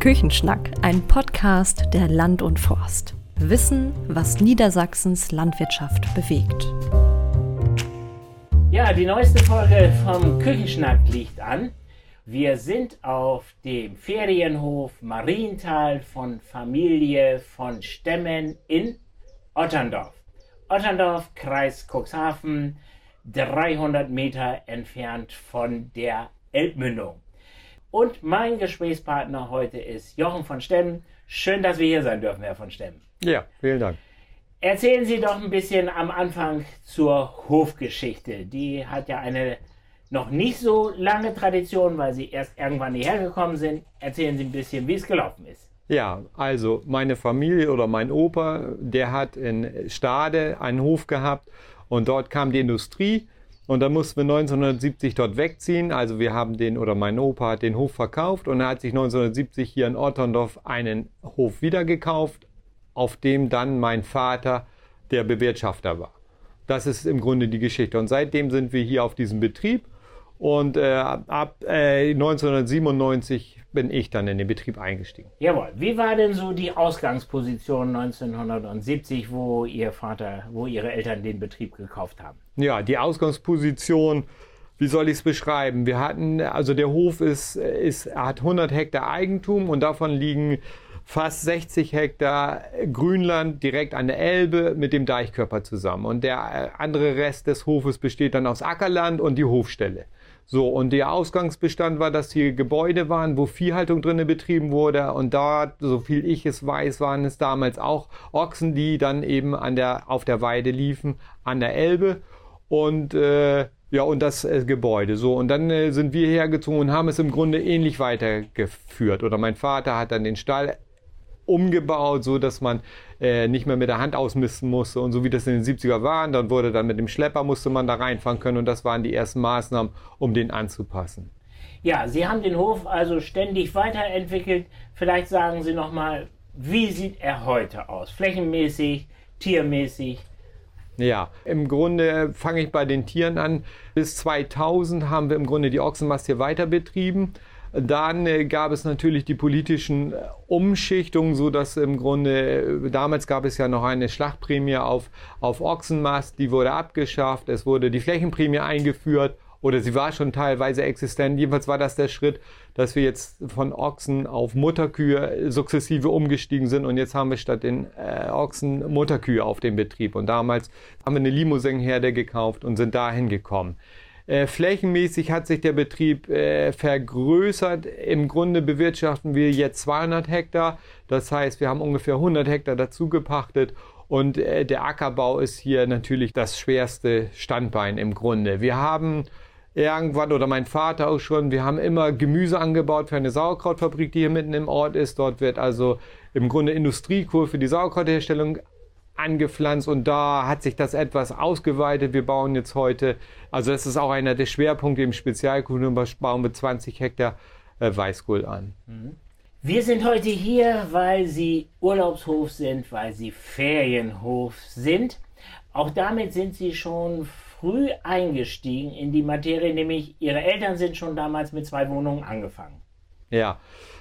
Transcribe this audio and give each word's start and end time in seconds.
Küchenschnack, 0.00 0.70
ein 0.82 1.02
Podcast 1.08 1.92
der 1.92 2.06
Land 2.06 2.40
und 2.40 2.60
Forst. 2.60 3.14
Wissen, 3.34 3.92
was 4.06 4.40
Niedersachsens 4.40 5.32
Landwirtschaft 5.32 6.14
bewegt. 6.14 6.72
Ja, 8.70 8.92
die 8.92 9.06
neueste 9.06 9.42
Folge 9.42 9.92
vom 10.04 10.38
Küchenschnack 10.38 11.00
liegt 11.08 11.40
an. 11.40 11.72
Wir 12.26 12.58
sind 12.58 13.02
auf 13.02 13.52
dem 13.64 13.96
Ferienhof 13.96 15.02
Marienthal 15.02 16.00
von 16.00 16.38
Familie 16.38 17.40
von 17.40 17.82
Stemmen 17.82 18.56
in 18.68 19.00
Otterndorf. 19.54 20.14
Otterndorf, 20.68 21.34
Kreis 21.34 21.88
Cuxhaven, 21.90 22.76
300 23.24 24.08
Meter 24.08 24.62
entfernt 24.66 25.32
von 25.32 25.90
der 25.96 26.30
Elbmündung. 26.52 27.20
Und 27.90 28.22
mein 28.22 28.58
Gesprächspartner 28.58 29.48
heute 29.50 29.78
ist 29.78 30.18
Jochen 30.18 30.44
von 30.44 30.60
Stemmen. 30.60 31.04
Schön, 31.26 31.62
dass 31.62 31.78
wir 31.78 31.86
hier 31.86 32.02
sein 32.02 32.20
dürfen, 32.20 32.42
Herr 32.42 32.54
von 32.54 32.70
Stemmen. 32.70 33.00
Ja, 33.22 33.46
vielen 33.60 33.80
Dank. 33.80 33.96
Erzählen 34.60 35.06
Sie 35.06 35.20
doch 35.20 35.42
ein 35.42 35.48
bisschen 35.48 35.88
am 35.88 36.10
Anfang 36.10 36.66
zur 36.82 37.48
Hofgeschichte. 37.48 38.44
Die 38.44 38.86
hat 38.86 39.08
ja 39.08 39.18
eine 39.20 39.56
noch 40.10 40.30
nicht 40.30 40.58
so 40.58 40.90
lange 40.96 41.34
Tradition, 41.34 41.96
weil 41.96 42.12
Sie 42.12 42.30
erst 42.30 42.58
irgendwann 42.58 42.94
hierher 42.94 43.22
gekommen 43.22 43.56
sind. 43.56 43.84
Erzählen 44.00 44.36
Sie 44.36 44.44
ein 44.44 44.52
bisschen, 44.52 44.86
wie 44.86 44.94
es 44.94 45.06
gelaufen 45.06 45.46
ist. 45.46 45.70
Ja, 45.88 46.22
also 46.34 46.82
meine 46.84 47.16
Familie 47.16 47.72
oder 47.72 47.86
mein 47.86 48.10
Opa, 48.10 48.74
der 48.78 49.12
hat 49.12 49.36
in 49.36 49.88
Stade 49.88 50.60
einen 50.60 50.82
Hof 50.82 51.06
gehabt 51.06 51.48
und 51.88 52.08
dort 52.08 52.28
kam 52.28 52.52
die 52.52 52.60
Industrie 52.60 53.28
und 53.68 53.80
dann 53.80 53.92
mussten 53.92 54.16
wir 54.16 54.22
1970 54.22 55.14
dort 55.14 55.36
wegziehen. 55.36 55.92
Also 55.92 56.18
wir 56.18 56.32
haben 56.32 56.56
den, 56.56 56.78
oder 56.78 56.94
mein 56.94 57.18
Opa 57.18 57.50
hat 57.50 57.62
den 57.62 57.76
Hof 57.76 57.92
verkauft 57.92 58.48
und 58.48 58.62
er 58.62 58.68
hat 58.68 58.80
sich 58.80 58.92
1970 58.92 59.70
hier 59.70 59.86
in 59.86 59.94
Otterndorf 59.94 60.58
einen 60.64 61.10
Hof 61.22 61.60
wieder 61.60 61.84
gekauft, 61.84 62.46
auf 62.94 63.18
dem 63.18 63.50
dann 63.50 63.78
mein 63.78 64.02
Vater 64.02 64.66
der 65.10 65.22
Bewirtschafter 65.22 66.00
war. 66.00 66.14
Das 66.66 66.86
ist 66.86 67.04
im 67.04 67.20
Grunde 67.20 67.46
die 67.48 67.58
Geschichte. 67.58 67.98
Und 67.98 68.08
seitdem 68.08 68.50
sind 68.50 68.72
wir 68.72 68.82
hier 68.82 69.04
auf 69.04 69.14
diesem 69.14 69.38
Betrieb 69.38 69.84
und 70.38 70.76
äh, 70.76 70.92
ab 70.92 71.64
äh, 71.66 72.10
1997 72.10 73.58
bin 73.72 73.90
ich 73.90 74.10
dann 74.10 74.28
in 74.28 74.38
den 74.38 74.46
Betrieb 74.46 74.78
eingestiegen. 74.78 75.30
Jawohl. 75.40 75.70
Wie 75.74 75.98
war 75.98 76.16
denn 76.16 76.32
so 76.32 76.52
die 76.52 76.72
Ausgangsposition 76.72 77.94
1970, 77.94 79.30
wo 79.30 79.64
Ihr 79.66 79.92
Vater, 79.92 80.44
wo 80.50 80.66
Ihre 80.66 80.92
Eltern 80.92 81.22
den 81.22 81.38
Betrieb 81.38 81.76
gekauft 81.76 82.22
haben? 82.22 82.38
Ja, 82.56 82.82
die 82.82 82.96
Ausgangsposition, 82.96 84.24
wie 84.78 84.86
soll 84.86 85.08
ich 85.08 85.18
es 85.18 85.22
beschreiben? 85.22 85.86
Wir 85.86 85.98
hatten, 85.98 86.40
also 86.40 86.72
der 86.72 86.88
Hof 86.88 87.20
ist, 87.20 87.56
ist, 87.56 88.14
hat 88.14 88.40
100 88.40 88.72
Hektar 88.72 89.10
Eigentum 89.10 89.68
und 89.68 89.80
davon 89.80 90.12
liegen 90.12 90.58
fast 91.04 91.42
60 91.42 91.92
Hektar 91.92 92.64
Grünland 92.92 93.62
direkt 93.62 93.94
an 93.94 94.08
der 94.08 94.18
Elbe 94.18 94.74
mit 94.76 94.92
dem 94.92 95.04
Deichkörper 95.04 95.62
zusammen. 95.64 96.04
Und 96.04 96.22
der 96.22 96.36
äh, 96.36 96.82
andere 96.82 97.16
Rest 97.16 97.46
des 97.46 97.64
Hofes 97.64 97.98
besteht 97.98 98.34
dann 98.34 98.46
aus 98.46 98.62
Ackerland 98.62 99.20
und 99.20 99.36
die 99.36 99.44
Hofstelle. 99.44 100.04
So, 100.50 100.66
und 100.70 100.94
der 100.94 101.12
Ausgangsbestand 101.12 101.98
war, 101.98 102.10
dass 102.10 102.32
hier 102.32 102.54
Gebäude 102.54 103.10
waren, 103.10 103.36
wo 103.36 103.44
Viehhaltung 103.44 104.00
drinnen 104.00 104.26
betrieben 104.26 104.70
wurde. 104.70 105.12
Und 105.12 105.34
dort, 105.34 105.74
so 105.78 106.00
viel 106.00 106.24
ich 106.24 106.46
es 106.46 106.66
weiß, 106.66 107.00
waren 107.02 107.26
es 107.26 107.36
damals 107.36 107.78
auch 107.78 108.08
Ochsen, 108.32 108.74
die 108.74 108.96
dann 108.96 109.22
eben 109.22 109.54
an 109.54 109.76
der, 109.76 110.10
auf 110.10 110.24
der 110.24 110.40
Weide 110.40 110.70
liefen, 110.70 111.16
an 111.44 111.60
der 111.60 111.74
Elbe. 111.74 112.22
Und 112.70 113.12
äh, 113.12 113.68
ja, 113.90 114.02
und 114.02 114.20
das 114.20 114.46
äh, 114.46 114.64
Gebäude. 114.64 115.18
So, 115.18 115.34
und 115.34 115.48
dann 115.48 115.68
äh, 115.70 115.90
sind 115.92 116.14
wir 116.14 116.26
hergezogen 116.26 116.80
und 116.80 116.92
haben 116.92 117.08
es 117.08 117.18
im 117.18 117.30
Grunde 117.30 117.62
ähnlich 117.62 118.00
weitergeführt. 118.00 119.22
Oder 119.22 119.36
mein 119.36 119.54
Vater 119.54 119.98
hat 119.98 120.12
dann 120.12 120.24
den 120.24 120.36
Stall 120.36 120.78
umgebaut, 121.48 122.24
so 122.24 122.38
dass 122.38 122.60
man 122.60 122.80
äh, 123.20 123.48
nicht 123.48 123.66
mehr 123.66 123.76
mit 123.76 123.88
der 123.88 123.98
Hand 123.98 124.14
ausmisten 124.14 124.68
musste 124.68 125.00
und 125.00 125.12
so 125.12 125.24
wie 125.24 125.30
das 125.30 125.46
in 125.46 125.54
den 125.54 125.64
70er 125.64 126.02
waren, 126.02 126.32
dann 126.32 126.50
wurde 126.50 126.72
dann 126.72 126.86
mit 126.86 126.98
dem 126.98 127.08
Schlepper 127.08 127.44
musste 127.44 127.70
man 127.70 127.86
da 127.86 127.94
reinfahren 127.94 128.38
können 128.38 128.58
und 128.58 128.66
das 128.66 128.84
waren 128.84 129.02
die 129.02 129.14
ersten 129.14 129.40
Maßnahmen, 129.40 129.92
um 130.18 130.34
den 130.34 130.50
anzupassen. 130.50 131.30
Ja, 131.82 132.08
Sie 132.08 132.26
haben 132.26 132.42
den 132.42 132.56
Hof 132.56 132.86
also 132.86 133.20
ständig 133.20 133.74
weiterentwickelt. 133.74 134.66
Vielleicht 134.94 135.28
sagen 135.28 135.62
Sie 135.62 135.72
noch 135.72 135.92
mal, 135.92 136.28
wie 136.52 136.90
sieht 136.90 137.20
er 137.20 137.46
heute 137.46 137.88
aus? 137.88 138.10
Flächenmäßig, 138.10 139.06
tiermäßig? 139.38 140.18
Ja, 140.98 141.30
im 141.44 141.68
Grunde 141.68 142.32
fange 142.32 142.60
ich 142.60 142.72
bei 142.72 142.84
den 142.84 143.06
Tieren 143.06 143.38
an. 143.38 143.64
Bis 143.94 144.16
2000 144.16 145.08
haben 145.08 145.30
wir 145.30 145.36
im 145.36 145.46
Grunde 145.46 145.70
die 145.70 145.78
Ochsenmast 145.78 146.26
hier 146.26 146.40
weiter 146.40 146.66
betrieben. 146.66 147.34
Dann 147.72 148.26
äh, 148.26 148.44
gab 148.44 148.72
es 148.72 148.84
natürlich 148.84 149.24
die 149.24 149.34
politischen 149.34 150.12
äh, 150.12 150.16
Umschichtungen, 150.46 151.34
so 151.34 151.50
dass 151.50 151.76
im 151.76 151.96
Grunde 151.96 152.86
äh, 152.86 152.90
damals 152.90 153.26
gab 153.26 153.44
es 153.44 153.58
ja 153.58 153.68
noch 153.68 153.84
eine 153.84 154.08
Schlachtprämie 154.08 154.76
auf, 154.76 155.10
auf 155.40 155.60
Ochsenmast, 155.60 156.38
die 156.38 156.50
wurde 156.50 156.72
abgeschafft. 156.72 157.48
Es 157.48 157.66
wurde 157.66 157.90
die 157.90 158.00
Flächenprämie 158.00 158.60
eingeführt 158.60 159.36
oder 159.60 159.80
sie 159.80 159.94
war 159.94 160.12
schon 160.12 160.32
teilweise 160.32 160.82
existent. 160.84 161.38
Jedenfalls 161.38 161.66
war 161.66 161.78
das 161.78 161.96
der 161.96 162.08
Schritt, 162.08 162.40
dass 162.74 162.94
wir 162.94 163.02
jetzt 163.02 163.38
von 163.48 163.72
Ochsen 163.72 164.26
auf 164.26 164.54
Mutterkühe 164.54 165.50
sukzessive 165.50 166.10
umgestiegen 166.10 166.68
sind 166.68 166.86
und 166.86 166.96
jetzt 166.96 167.14
haben 167.14 167.30
wir 167.30 167.36
statt 167.36 167.64
den 167.64 167.86
äh, 167.96 168.30
Ochsen 168.30 168.92
Mutterkühe 168.92 169.44
auf 169.44 169.60
dem 169.60 169.76
Betrieb. 169.76 170.14
Und 170.14 170.26
damals 170.26 170.70
haben 171.04 171.14
wir 171.14 171.20
eine 171.20 171.30
Limousinherde 171.30 172.12
gekauft 172.12 172.64
und 172.64 172.76
sind 172.76 172.94
dahin 172.94 173.28
gekommen. 173.28 173.76
Äh, 174.28 174.46
flächenmäßig 174.46 175.30
hat 175.30 175.46
sich 175.46 175.62
der 175.62 175.72
Betrieb 175.72 176.28
äh, 176.28 176.72
vergrößert. 176.72 177.86
Im 177.86 178.28
Grunde 178.28 178.60
bewirtschaften 178.60 179.34
wir 179.34 179.50
jetzt 179.50 179.80
200 179.80 180.28
Hektar. 180.28 180.78
Das 181.06 181.32
heißt, 181.32 181.60
wir 181.60 181.70
haben 181.70 181.80
ungefähr 181.80 182.16
100 182.16 182.46
Hektar 182.46 182.76
dazu 182.76 183.08
gepachtet. 183.08 183.72
Und 184.06 184.36
äh, 184.36 184.66
der 184.66 184.84
Ackerbau 184.84 185.40
ist 185.40 185.58
hier 185.58 185.86
natürlich 185.86 186.34
das 186.34 186.58
schwerste 186.58 187.30
Standbein 187.32 187.96
im 187.96 188.12
Grunde. 188.12 188.60
Wir 188.60 188.76
haben 188.76 189.24
irgendwann 189.74 190.30
oder 190.30 190.46
mein 190.46 190.66
Vater 190.66 191.08
auch 191.08 191.20
schon, 191.20 191.50
wir 191.50 191.64
haben 191.64 191.78
immer 191.78 192.12
Gemüse 192.12 192.58
angebaut 192.58 193.08
für 193.08 193.16
eine 193.16 193.30
Sauerkrautfabrik, 193.30 194.12
die 194.12 194.20
hier 194.20 194.30
mitten 194.30 194.52
im 194.52 194.68
Ort 194.68 194.94
ist. 194.94 195.18
Dort 195.18 195.40
wird 195.40 195.58
also 195.58 195.98
im 196.34 196.50
Grunde 196.50 196.72
Industriekur 196.72 197.48
für 197.48 197.58
die 197.58 197.66
Sauerkrautherstellung 197.66 198.58
angepflanzt 199.18 199.88
und 199.88 200.04
da 200.04 200.46
hat 200.46 200.62
sich 200.62 200.76
das 200.76 200.94
etwas 200.94 201.32
ausgeweitet. 201.32 202.12
Wir 202.12 202.24
bauen 202.24 202.54
jetzt 202.54 202.74
heute, 202.74 203.16
also 203.50 203.70
das 203.72 203.86
ist 203.86 203.96
auch 203.96 204.10
einer 204.10 204.34
der 204.34 204.46
Schwerpunkte 204.46 205.02
im 205.02 205.12
Spezialkuchen, 205.12 205.94
bauen 206.20 206.42
wir 206.42 206.52
20 206.52 207.00
Hektar 207.00 207.36
äh, 207.80 207.94
Weißkohl 207.94 208.46
an. 208.46 208.74
Mhm. 208.86 209.16
Wir 209.60 209.82
sind 209.82 210.04
heute 210.04 210.28
hier, 210.28 210.86
weil 210.92 211.26
Sie 211.26 211.68
Urlaubshof 211.80 212.52
sind, 212.52 212.90
weil 212.92 213.12
Sie 213.12 213.32
Ferienhof 213.32 214.56
sind. 214.68 215.18
Auch 215.72 215.90
damit 215.90 216.32
sind 216.32 216.54
Sie 216.54 216.74
schon 216.74 217.26
früh 217.58 217.88
eingestiegen 218.04 218.92
in 218.92 219.10
die 219.10 219.22
Materie, 219.22 219.74
nämlich 219.74 220.14
Ihre 220.20 220.40
Eltern 220.40 220.76
sind 220.76 220.96
schon 220.96 221.16
damals 221.16 221.52
mit 221.52 221.66
zwei 221.66 221.88
Wohnungen 221.90 222.22
angefangen. 222.22 222.80
Ja, 223.30 223.58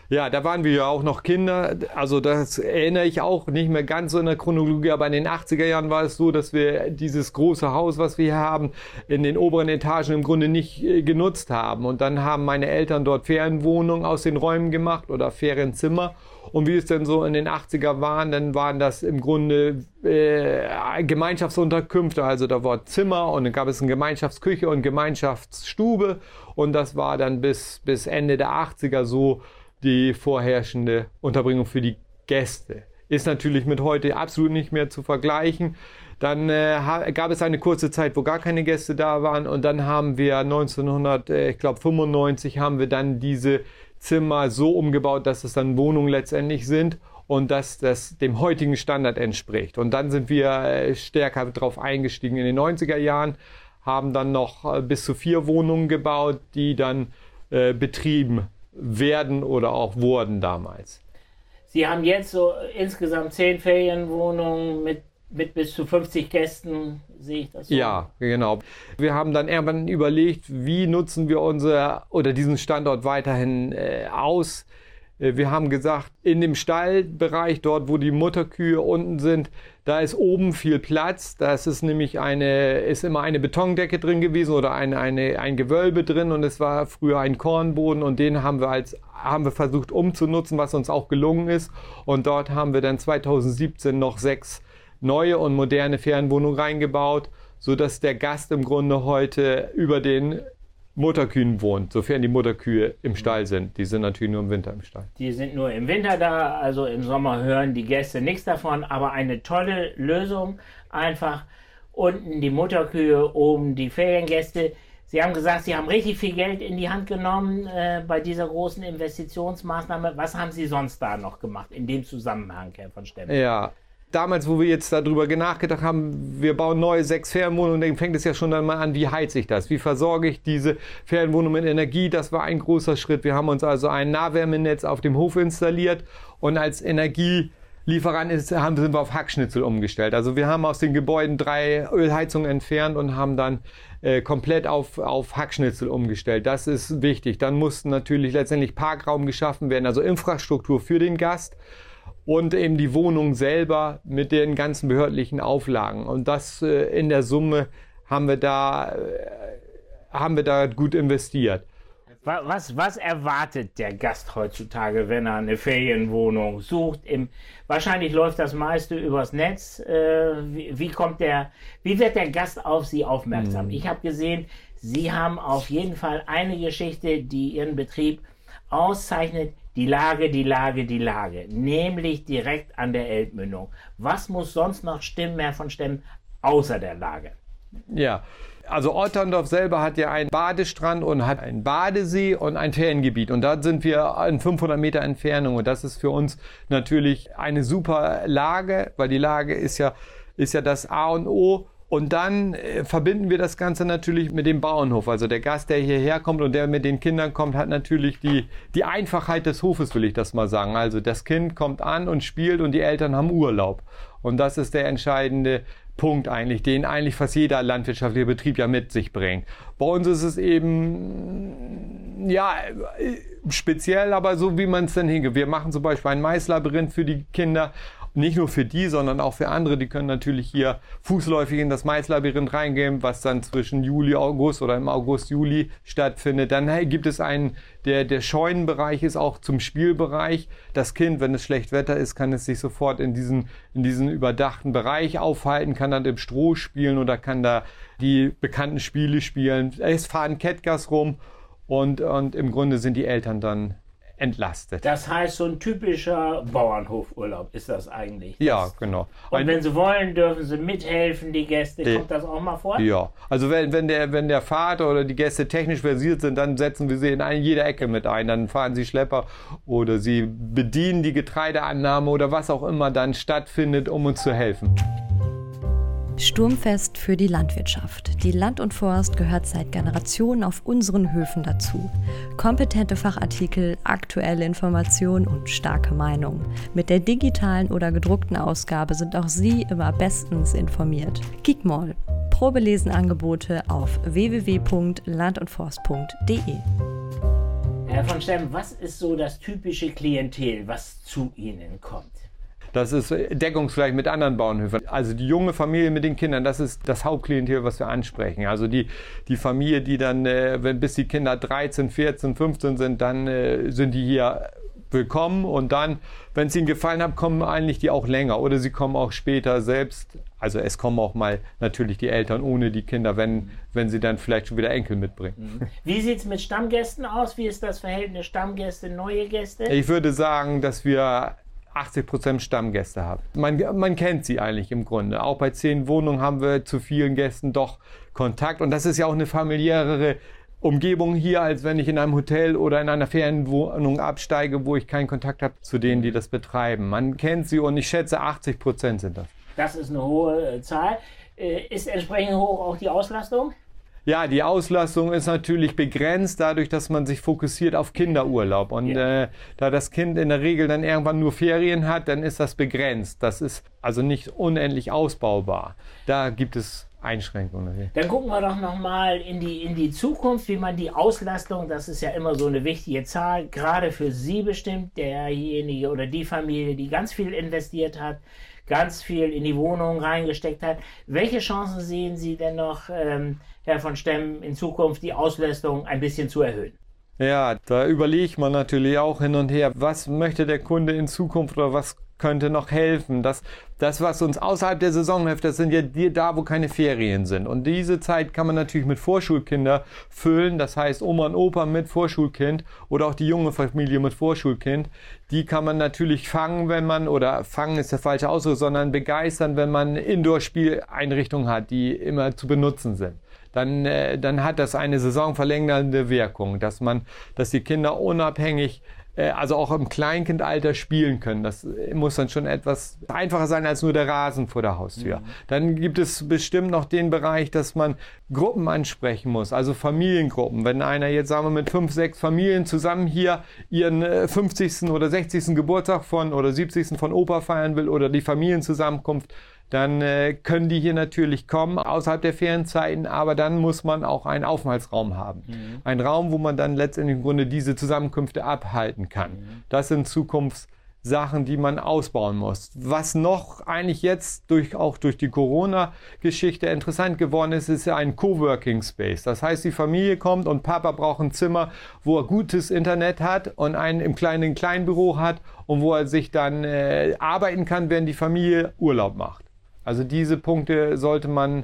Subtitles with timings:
[0.09, 1.75] ja, da waren wir ja auch noch Kinder.
[1.93, 5.27] Also das erinnere ich auch nicht mehr ganz so in der Chronologie, aber in den
[5.27, 8.71] 80er Jahren war es so, dass wir dieses große Haus, was wir hier haben,
[9.09, 11.85] in den oberen Etagen im Grunde nicht äh, genutzt haben.
[11.85, 16.15] Und dann haben meine Eltern dort Ferienwohnungen aus den Räumen gemacht oder Ferienzimmer.
[16.57, 21.03] Und wie es denn so in den 80er waren, dann waren das im Grunde äh,
[21.03, 22.23] Gemeinschaftsunterkünfte.
[22.23, 26.19] Also da war Zimmer und dann gab es eine Gemeinschaftsküche und Gemeinschaftsstube.
[26.55, 29.43] Und das war dann bis, bis Ende der 80er so,
[29.83, 32.81] die vorherrschende Unterbringung für die Gäste.
[33.07, 35.75] Ist natürlich mit heute absolut nicht mehr zu vergleichen.
[36.19, 39.85] Dann äh, gab es eine kurze Zeit, wo gar keine Gäste da waren und dann
[39.85, 43.61] haben wir 1995 äh, haben wir dann diese
[43.99, 46.97] Zimmer so umgebaut, dass es dann Wohnungen letztendlich sind
[47.27, 49.77] und dass das dem heutigen Standard entspricht.
[49.77, 53.35] Und dann sind wir äh, stärker darauf eingestiegen in den 90er Jahren,
[53.83, 57.07] haben dann noch äh, bis zu vier Wohnungen gebaut, die dann
[57.49, 61.01] äh, betrieben werden oder auch wurden damals.
[61.65, 67.51] Sie haben jetzt so insgesamt zehn Ferienwohnungen mit, mit bis zu 50 Gästen, sehe ich
[67.51, 67.75] das so?
[67.75, 68.59] Ja, genau.
[68.97, 74.65] Wir haben dann irgendwann überlegt, wie nutzen wir unser oder diesen Standort weiterhin äh, aus.
[75.19, 79.49] Äh, wir haben gesagt, in dem Stallbereich, dort wo die Mutterkühe unten sind,
[79.83, 81.37] da ist oben viel Platz.
[81.37, 86.03] Da ist nämlich eine, ist immer eine Betondecke drin gewesen oder eine, eine, ein Gewölbe
[86.03, 89.91] drin und es war früher ein Kornboden und den haben wir als haben wir versucht
[89.91, 91.71] umzunutzen, was uns auch gelungen ist.
[92.05, 94.61] Und dort haben wir dann 2017 noch sechs
[95.01, 97.29] neue und moderne Ferienwohnungen reingebaut,
[97.59, 100.41] sodass der Gast im Grunde heute über den
[100.97, 103.77] Mutterkühen wohnt, sofern die Mutterkühe im Stall sind.
[103.77, 105.07] Die sind natürlich nur im Winter im Stall.
[105.19, 109.11] Die sind nur im Winter da, also im Sommer hören die Gäste nichts davon, aber
[109.11, 110.59] eine tolle Lösung.
[110.89, 111.45] Einfach
[111.91, 114.73] unten die Mutterkühe, oben die Feriengäste.
[115.05, 118.47] Sie haben gesagt, Sie haben richtig viel Geld in die Hand genommen äh, bei dieser
[118.47, 120.13] großen Investitionsmaßnahme.
[120.15, 123.35] Was haben Sie sonst da noch gemacht in dem Zusammenhang, Herr von Stemmen?
[123.35, 123.71] Ja,
[124.11, 128.23] damals, wo wir jetzt darüber nachgedacht haben, wir bauen neue sechs Ferienwohnungen, dann fängt es
[128.23, 129.69] ja schon dann mal an, wie heize ich das?
[129.69, 132.09] Wie versorge ich diese Ferienwohnungen mit Energie?
[132.09, 133.23] Das war ein großer Schritt.
[133.23, 136.03] Wir haben uns also ein Nahwärmenetz auf dem Hof installiert
[136.39, 140.13] und als Energielieferant ist, haben, sind wir auf Hackschnitzel umgestellt.
[140.13, 143.59] Also wir haben aus den Gebäuden drei Ölheizungen entfernt und haben dann
[144.01, 146.45] äh, komplett auf, auf Hackschnitzel umgestellt.
[146.45, 147.39] Das ist wichtig.
[147.39, 151.57] Dann mussten natürlich letztendlich Parkraum geschaffen werden, also Infrastruktur für den Gast
[152.27, 156.05] und eben die Wohnung selber mit den ganzen behördlichen Auflagen.
[156.05, 157.67] Und das äh, in der Summe
[158.05, 158.97] haben wir da, äh,
[160.11, 161.63] haben wir da gut investiert.
[162.23, 166.99] Was, was erwartet der Gast heutzutage, wenn er eine Ferienwohnung sucht?
[167.05, 167.29] Im,
[167.67, 169.79] wahrscheinlich läuft das meiste übers Netz.
[169.79, 171.53] Äh, wie, wie, kommt der,
[171.83, 173.67] wie wird der Gast auf Sie aufmerksam?
[173.67, 173.71] Mhm.
[173.71, 178.19] Ich habe gesehen, Sie haben auf jeden Fall eine Geschichte, die Ihren Betrieb
[178.69, 183.69] auszeichnet, die Lage, die Lage, die Lage, nämlich direkt an der Elbmündung.
[183.99, 186.01] Was muss sonst noch stimmen, mehr von stimmen,
[186.41, 187.33] außer der Lage?
[187.93, 188.23] Ja,
[188.67, 193.29] also Otterndorf selber hat ja einen Badestrand und hat einen Badesee und ein Feriengebiet.
[193.29, 195.57] Und da sind wir in 500 Meter Entfernung.
[195.57, 196.39] Und das ist für uns
[196.69, 199.93] natürlich eine super Lage, weil die Lage ist ja,
[200.37, 204.45] ist ja das A und O und dann äh, verbinden wir das Ganze natürlich mit
[204.45, 205.07] dem Bauernhof.
[205.07, 208.47] Also der Gast, der hierher kommt und der mit den Kindern kommt, hat natürlich die,
[208.75, 210.75] die Einfachheit des Hofes, will ich das mal sagen.
[210.75, 213.83] Also das Kind kommt an und spielt und die Eltern haben Urlaub.
[214.21, 215.63] Und das ist der entscheidende
[215.95, 219.45] Punkt eigentlich, den eigentlich fast jeder landwirtschaftliche Betrieb ja mit sich bringt.
[219.77, 222.55] Bei uns ist es eben, ja,
[223.49, 225.35] speziell, aber so wie man es dann hingeht.
[225.35, 227.73] Wir machen zum Beispiel ein Maislabyrinth für die Kinder
[228.17, 229.77] nicht nur für die, sondern auch für andere.
[229.77, 234.75] Die können natürlich hier fußläufig in das Maislabyrinth reingehen, was dann zwischen Juli, August oder
[234.75, 236.51] im August, Juli stattfindet.
[236.51, 237.55] Dann gibt es einen,
[237.85, 240.49] der, der Scheunenbereich ist auch zum Spielbereich.
[240.73, 244.09] Das Kind, wenn es schlecht Wetter ist, kann es sich sofort in diesen, in diesen
[244.09, 247.63] überdachten Bereich aufhalten, kann dann im Stroh spielen oder kann da
[248.01, 249.73] die bekannten Spiele spielen.
[249.79, 251.17] Es fahren Kettgas rum
[251.67, 253.75] und, und im Grunde sind die Eltern dann
[254.17, 254.83] entlastet.
[254.83, 258.35] Das heißt, so ein typischer Bauernhofurlaub ist das eigentlich.
[258.39, 259.07] Ja, genau.
[259.29, 261.83] Und ein, wenn Sie wollen, dürfen Sie mithelfen, die Gäste.
[261.83, 262.79] Die, Kommt das auch mal vor?
[262.79, 266.57] Ja, also wenn, wenn, der, wenn der Vater oder die Gäste technisch versiert sind, dann
[266.57, 268.27] setzen wir sie in eine, jede Ecke mit ein.
[268.27, 269.25] Dann fahren sie Schlepper
[269.65, 274.75] oder sie bedienen die Getreideannahme oder was auch immer dann stattfindet, um uns zu helfen.
[276.19, 278.23] Sturmfest für die Landwirtschaft.
[278.23, 281.91] Die Land und Forst gehört seit Generationen auf unseren Höfen dazu.
[282.37, 286.43] Kompetente Fachartikel, aktuelle Informationen und starke Meinungen.
[286.73, 291.21] Mit der digitalen oder gedruckten Ausgabe sind auch Sie immer bestens informiert.
[291.43, 291.95] Geekmall.
[292.31, 296.55] Probelesenangebote auf www.landundforst.de.
[297.87, 302.26] Herr von Stemm, was ist so das typische Klientel, was zu Ihnen kommt?
[302.77, 304.87] Das ist deckungsgleich mit anderen Bauernhöfen.
[304.87, 308.45] Also die junge Familie mit den Kindern, das ist das Hauptklientel, was wir ansprechen.
[308.45, 308.87] Also die,
[309.27, 313.71] die Familie, die dann, äh, wenn bis die Kinder 13, 14, 15 sind, dann äh,
[313.71, 314.51] sind die hier
[314.91, 315.97] willkommen und dann,
[316.35, 319.61] wenn es ihnen gefallen hat, kommen eigentlich die auch länger oder sie kommen auch später
[319.61, 320.11] selbst.
[320.39, 324.19] Also es kommen auch mal natürlich die Eltern ohne die Kinder, wenn, wenn sie dann
[324.19, 325.59] vielleicht schon wieder Enkel mitbringen.
[325.59, 325.67] Mhm.
[325.83, 327.39] Wie sieht es mit Stammgästen aus?
[327.39, 329.63] Wie ist das Verhältnis Stammgäste, neue Gäste?
[329.63, 331.37] Ich würde sagen, dass wir
[331.81, 333.21] 80% Stammgäste habe.
[333.35, 335.23] Man, man kennt sie eigentlich im Grunde.
[335.23, 337.79] Auch bei zehn Wohnungen haben wir zu vielen Gästen doch
[338.13, 338.61] Kontakt.
[338.61, 340.17] Und das ist ja auch eine familiärere
[340.59, 344.87] Umgebung hier, als wenn ich in einem Hotel oder in einer Ferienwohnung absteige, wo ich
[344.87, 346.89] keinen Kontakt habe zu denen, die das betreiben.
[346.89, 349.27] Man kennt sie und ich schätze 80% sind das.
[349.55, 350.97] Das ist eine hohe äh, Zahl.
[351.35, 353.53] Äh, ist entsprechend hoch auch die Auslastung?
[354.07, 358.71] Ja, die Auslastung ist natürlich begrenzt dadurch, dass man sich fokussiert auf Kinderurlaub.
[358.71, 359.23] Und ja.
[359.23, 362.55] äh, da das Kind in der Regel dann irgendwann nur Ferien hat, dann ist das
[362.55, 363.21] begrenzt.
[363.21, 365.75] Das ist also nicht unendlich ausbaubar.
[366.05, 367.91] Da gibt es Einschränkungen.
[367.95, 371.89] Dann gucken wir doch nochmal in die, in die Zukunft, wie man die Auslastung, das
[371.89, 376.75] ist ja immer so eine wichtige Zahl, gerade für Sie bestimmt, derjenige oder die Familie,
[376.75, 378.19] die ganz viel investiert hat,
[378.67, 380.77] ganz viel in die Wohnung reingesteckt hat.
[381.07, 385.99] Welche Chancen sehen Sie denn noch, ähm, Herr von Stemm, in Zukunft die Auslastung ein
[385.99, 386.77] bisschen zu erhöhen?
[387.19, 391.57] Ja, da überlegt man natürlich auch hin und her, was möchte der Kunde in Zukunft
[391.57, 393.23] oder was könnte noch helfen.
[393.23, 393.43] Das,
[393.77, 397.25] das, was uns außerhalb der Saison hilft, das sind ja die da, wo keine Ferien
[397.25, 397.47] sind.
[397.47, 400.57] Und diese Zeit kann man natürlich mit Vorschulkinder füllen.
[400.57, 404.89] Das heißt, Oma und Opa mit Vorschulkind oder auch die junge Familie mit Vorschulkind.
[405.31, 409.55] Die kann man natürlich fangen, wenn man, oder fangen ist der falsche Ausdruck, sondern begeistern,
[409.55, 413.15] wenn man Indoor-Spieleinrichtungen hat, die immer zu benutzen sind
[413.57, 417.01] dann, äh, dann hat das eine saisonverlängernde Wirkung, dass man,
[417.35, 418.81] dass die Kinder unabhängig
[419.23, 421.43] also auch im Kleinkindalter spielen können.
[421.43, 425.19] Das muss dann schon etwas einfacher sein als nur der Rasen vor der Haustür.
[425.19, 425.23] Mhm.
[425.47, 427.95] Dann gibt es bestimmt noch den Bereich, dass man
[428.31, 430.65] Gruppen ansprechen muss, also Familiengruppen.
[430.65, 434.83] Wenn einer jetzt, sagen wir, mit fünf, sechs Familien zusammen hier ihren 50.
[434.83, 435.55] Äh, oder 60.
[435.55, 436.97] Geburtstag von oder 70.
[436.97, 439.33] von Opa feiern will oder die Familienzusammenkunft,
[439.69, 444.25] dann äh, können die hier natürlich kommen außerhalb der Ferienzeiten, aber dann muss man auch
[444.25, 445.43] einen Aufenthaltsraum haben.
[445.47, 445.81] Mhm.
[445.83, 449.31] Ein Raum, wo man dann letztendlich im Grunde diese Zusammenkünfte abhalten kann.
[449.31, 449.63] Mhm.
[449.67, 452.71] Das sind Zukunftssachen, die man ausbauen muss.
[452.75, 458.81] Was noch eigentlich jetzt durch, auch durch die Corona-Geschichte interessant geworden ist, ist ein Coworking
[458.83, 459.23] Space.
[459.23, 461.71] Das heißt, die Familie kommt und Papa braucht ein Zimmer,
[462.05, 466.31] wo er gutes Internet hat und ein im kleinen Kleinbüro hat und wo er sich
[466.31, 469.46] dann äh, arbeiten kann, während die Familie Urlaub macht.
[469.87, 471.63] Also diese Punkte sollte man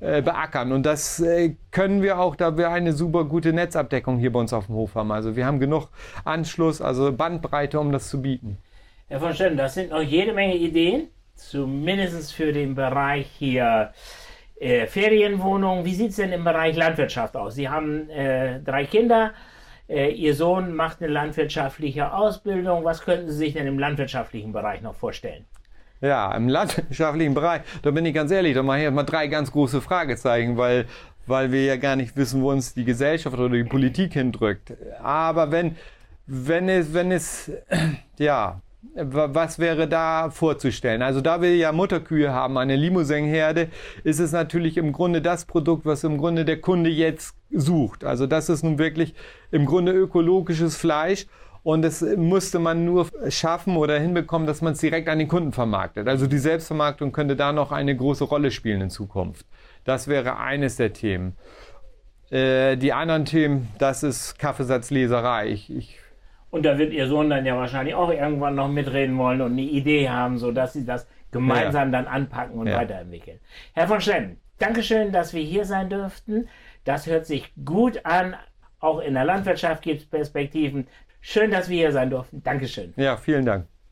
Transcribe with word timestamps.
äh, 0.00 0.22
beackern. 0.22 0.72
Und 0.72 0.86
das 0.86 1.20
äh, 1.20 1.54
können 1.70 2.00
wir 2.00 2.18
auch, 2.18 2.34
da 2.34 2.56
wir 2.56 2.70
eine 2.70 2.94
super 2.94 3.24
gute 3.24 3.52
Netzabdeckung 3.52 4.18
hier 4.18 4.32
bei 4.32 4.40
uns 4.40 4.54
auf 4.54 4.66
dem 4.66 4.74
Hof 4.74 4.94
haben. 4.94 5.12
Also 5.12 5.36
wir 5.36 5.44
haben 5.44 5.60
genug 5.60 5.88
Anschluss, 6.24 6.80
also 6.80 7.12
Bandbreite, 7.12 7.78
um 7.78 7.92
das 7.92 8.08
zu 8.08 8.22
bieten. 8.22 8.56
Herr 9.08 9.20
von 9.20 9.34
Stetten, 9.34 9.58
das 9.58 9.74
sind 9.74 9.90
noch 9.90 10.00
jede 10.00 10.32
Menge 10.32 10.56
Ideen, 10.56 11.08
zumindest 11.34 12.32
für 12.32 12.54
den 12.54 12.74
Bereich 12.74 13.26
hier 13.38 13.92
äh, 14.58 14.86
Ferienwohnungen. 14.86 15.84
Wie 15.84 15.94
sieht 15.94 16.10
es 16.10 16.16
denn 16.16 16.32
im 16.32 16.44
Bereich 16.44 16.74
Landwirtschaft 16.74 17.36
aus? 17.36 17.54
Sie 17.54 17.68
haben 17.68 18.08
äh, 18.08 18.60
drei 18.60 18.86
Kinder. 18.86 19.32
Äh, 19.90 20.12
Ihr 20.12 20.34
Sohn 20.34 20.74
macht 20.74 21.02
eine 21.02 21.12
landwirtschaftliche 21.12 22.14
Ausbildung. 22.14 22.84
Was 22.84 23.02
könnten 23.02 23.28
Sie 23.30 23.36
sich 23.36 23.52
denn 23.52 23.66
im 23.66 23.78
landwirtschaftlichen 23.78 24.52
Bereich 24.52 24.80
noch 24.80 24.94
vorstellen? 24.94 25.44
Ja, 26.00 26.32
im 26.34 26.48
landwirtschaftlichen 26.48 27.34
Bereich, 27.34 27.62
da 27.82 27.90
bin 27.90 28.06
ich 28.06 28.14
ganz 28.14 28.30
ehrlich, 28.30 28.54
da 28.54 28.62
mache 28.62 28.84
ich 28.84 28.90
mal 28.90 29.02
drei 29.02 29.26
ganz 29.26 29.50
große 29.50 29.80
Fragezeichen, 29.80 30.56
weil, 30.56 30.86
weil 31.26 31.50
wir 31.50 31.64
ja 31.64 31.76
gar 31.76 31.96
nicht 31.96 32.16
wissen, 32.16 32.40
wo 32.40 32.52
uns 32.52 32.72
die 32.72 32.84
Gesellschaft 32.84 33.36
oder 33.36 33.48
die 33.48 33.64
Politik 33.64 34.12
hindrückt. 34.12 34.74
Aber 35.02 35.50
wenn, 35.50 35.76
wenn 36.26 36.68
es, 36.68 36.94
wenn 36.94 37.10
es, 37.10 37.50
ja, 38.18 38.60
was 38.94 39.58
wäre 39.58 39.88
da 39.88 40.30
vorzustellen? 40.30 41.02
Also 41.02 41.20
da 41.20 41.42
wir 41.42 41.56
ja 41.56 41.72
Mutterkühe 41.72 42.32
haben, 42.32 42.56
eine 42.58 42.76
Limousin-Herde, 42.76 43.68
ist 44.04 44.20
es 44.20 44.30
natürlich 44.30 44.76
im 44.76 44.92
Grunde 44.92 45.20
das 45.20 45.46
Produkt, 45.46 45.84
was 45.84 46.04
im 46.04 46.16
Grunde 46.16 46.44
der 46.44 46.60
Kunde 46.60 46.90
jetzt 46.90 47.34
sucht. 47.50 48.04
Also 48.04 48.26
das 48.26 48.48
ist 48.48 48.62
nun 48.62 48.78
wirklich 48.78 49.14
im 49.50 49.66
Grunde 49.66 49.92
ökologisches 49.92 50.76
Fleisch 50.76 51.26
und 51.62 51.82
das 51.82 52.02
musste 52.16 52.58
man 52.58 52.84
nur 52.84 53.08
schaffen 53.28 53.76
oder 53.76 53.98
hinbekommen, 53.98 54.46
dass 54.46 54.62
man 54.62 54.72
es 54.72 54.80
direkt 54.80 55.08
an 55.08 55.18
den 55.18 55.28
Kunden 55.28 55.52
vermarktet. 55.52 56.08
Also 56.08 56.26
die 56.26 56.38
Selbstvermarktung 56.38 57.12
könnte 57.12 57.36
da 57.36 57.52
noch 57.52 57.72
eine 57.72 57.94
große 57.94 58.24
Rolle 58.24 58.50
spielen 58.50 58.80
in 58.80 58.90
Zukunft. 58.90 59.46
Das 59.84 60.08
wäre 60.08 60.38
eines 60.38 60.76
der 60.76 60.92
Themen. 60.92 61.36
Äh, 62.30 62.76
die 62.76 62.92
anderen 62.92 63.24
Themen, 63.24 63.68
das 63.78 64.02
ist 64.02 64.38
Kaffeesatzleserei. 64.38 65.48
Ich, 65.48 65.74
ich 65.74 65.98
und 66.50 66.64
da 66.64 66.78
wird 66.78 66.92
Ihr 66.92 67.06
Sohn 67.08 67.28
dann 67.28 67.44
ja 67.44 67.56
wahrscheinlich 67.56 67.94
auch 67.94 68.10
irgendwann 68.10 68.54
noch 68.54 68.68
mitreden 68.68 69.18
wollen 69.18 69.40
und 69.40 69.52
eine 69.52 69.62
Idee 69.62 70.08
haben, 70.08 70.38
sodass 70.38 70.72
Sie 70.72 70.84
das 70.84 71.06
gemeinsam 71.30 71.92
ja. 71.92 72.02
dann 72.02 72.06
anpacken 72.06 72.58
und 72.58 72.68
ja. 72.68 72.76
weiterentwickeln. 72.76 73.38
Herr 73.74 73.86
von 73.86 74.00
Schlemmen, 74.00 74.38
Dankeschön, 74.58 75.12
dass 75.12 75.34
wir 75.34 75.42
hier 75.42 75.64
sein 75.64 75.88
dürften. 75.88 76.48
Das 76.84 77.06
hört 77.06 77.26
sich 77.26 77.52
gut 77.64 78.04
an. 78.04 78.34
Auch 78.80 79.00
in 79.00 79.14
der 79.14 79.24
Landwirtschaft 79.24 79.82
gibt 79.82 80.02
es 80.02 80.08
Perspektiven. 80.08 80.88
Schön, 81.20 81.50
dass 81.50 81.68
wir 81.68 81.76
hier 81.78 81.92
sein 81.92 82.10
durften. 82.10 82.42
Dankeschön. 82.42 82.94
Ja, 82.96 83.16
vielen 83.16 83.44
Dank. 83.44 83.66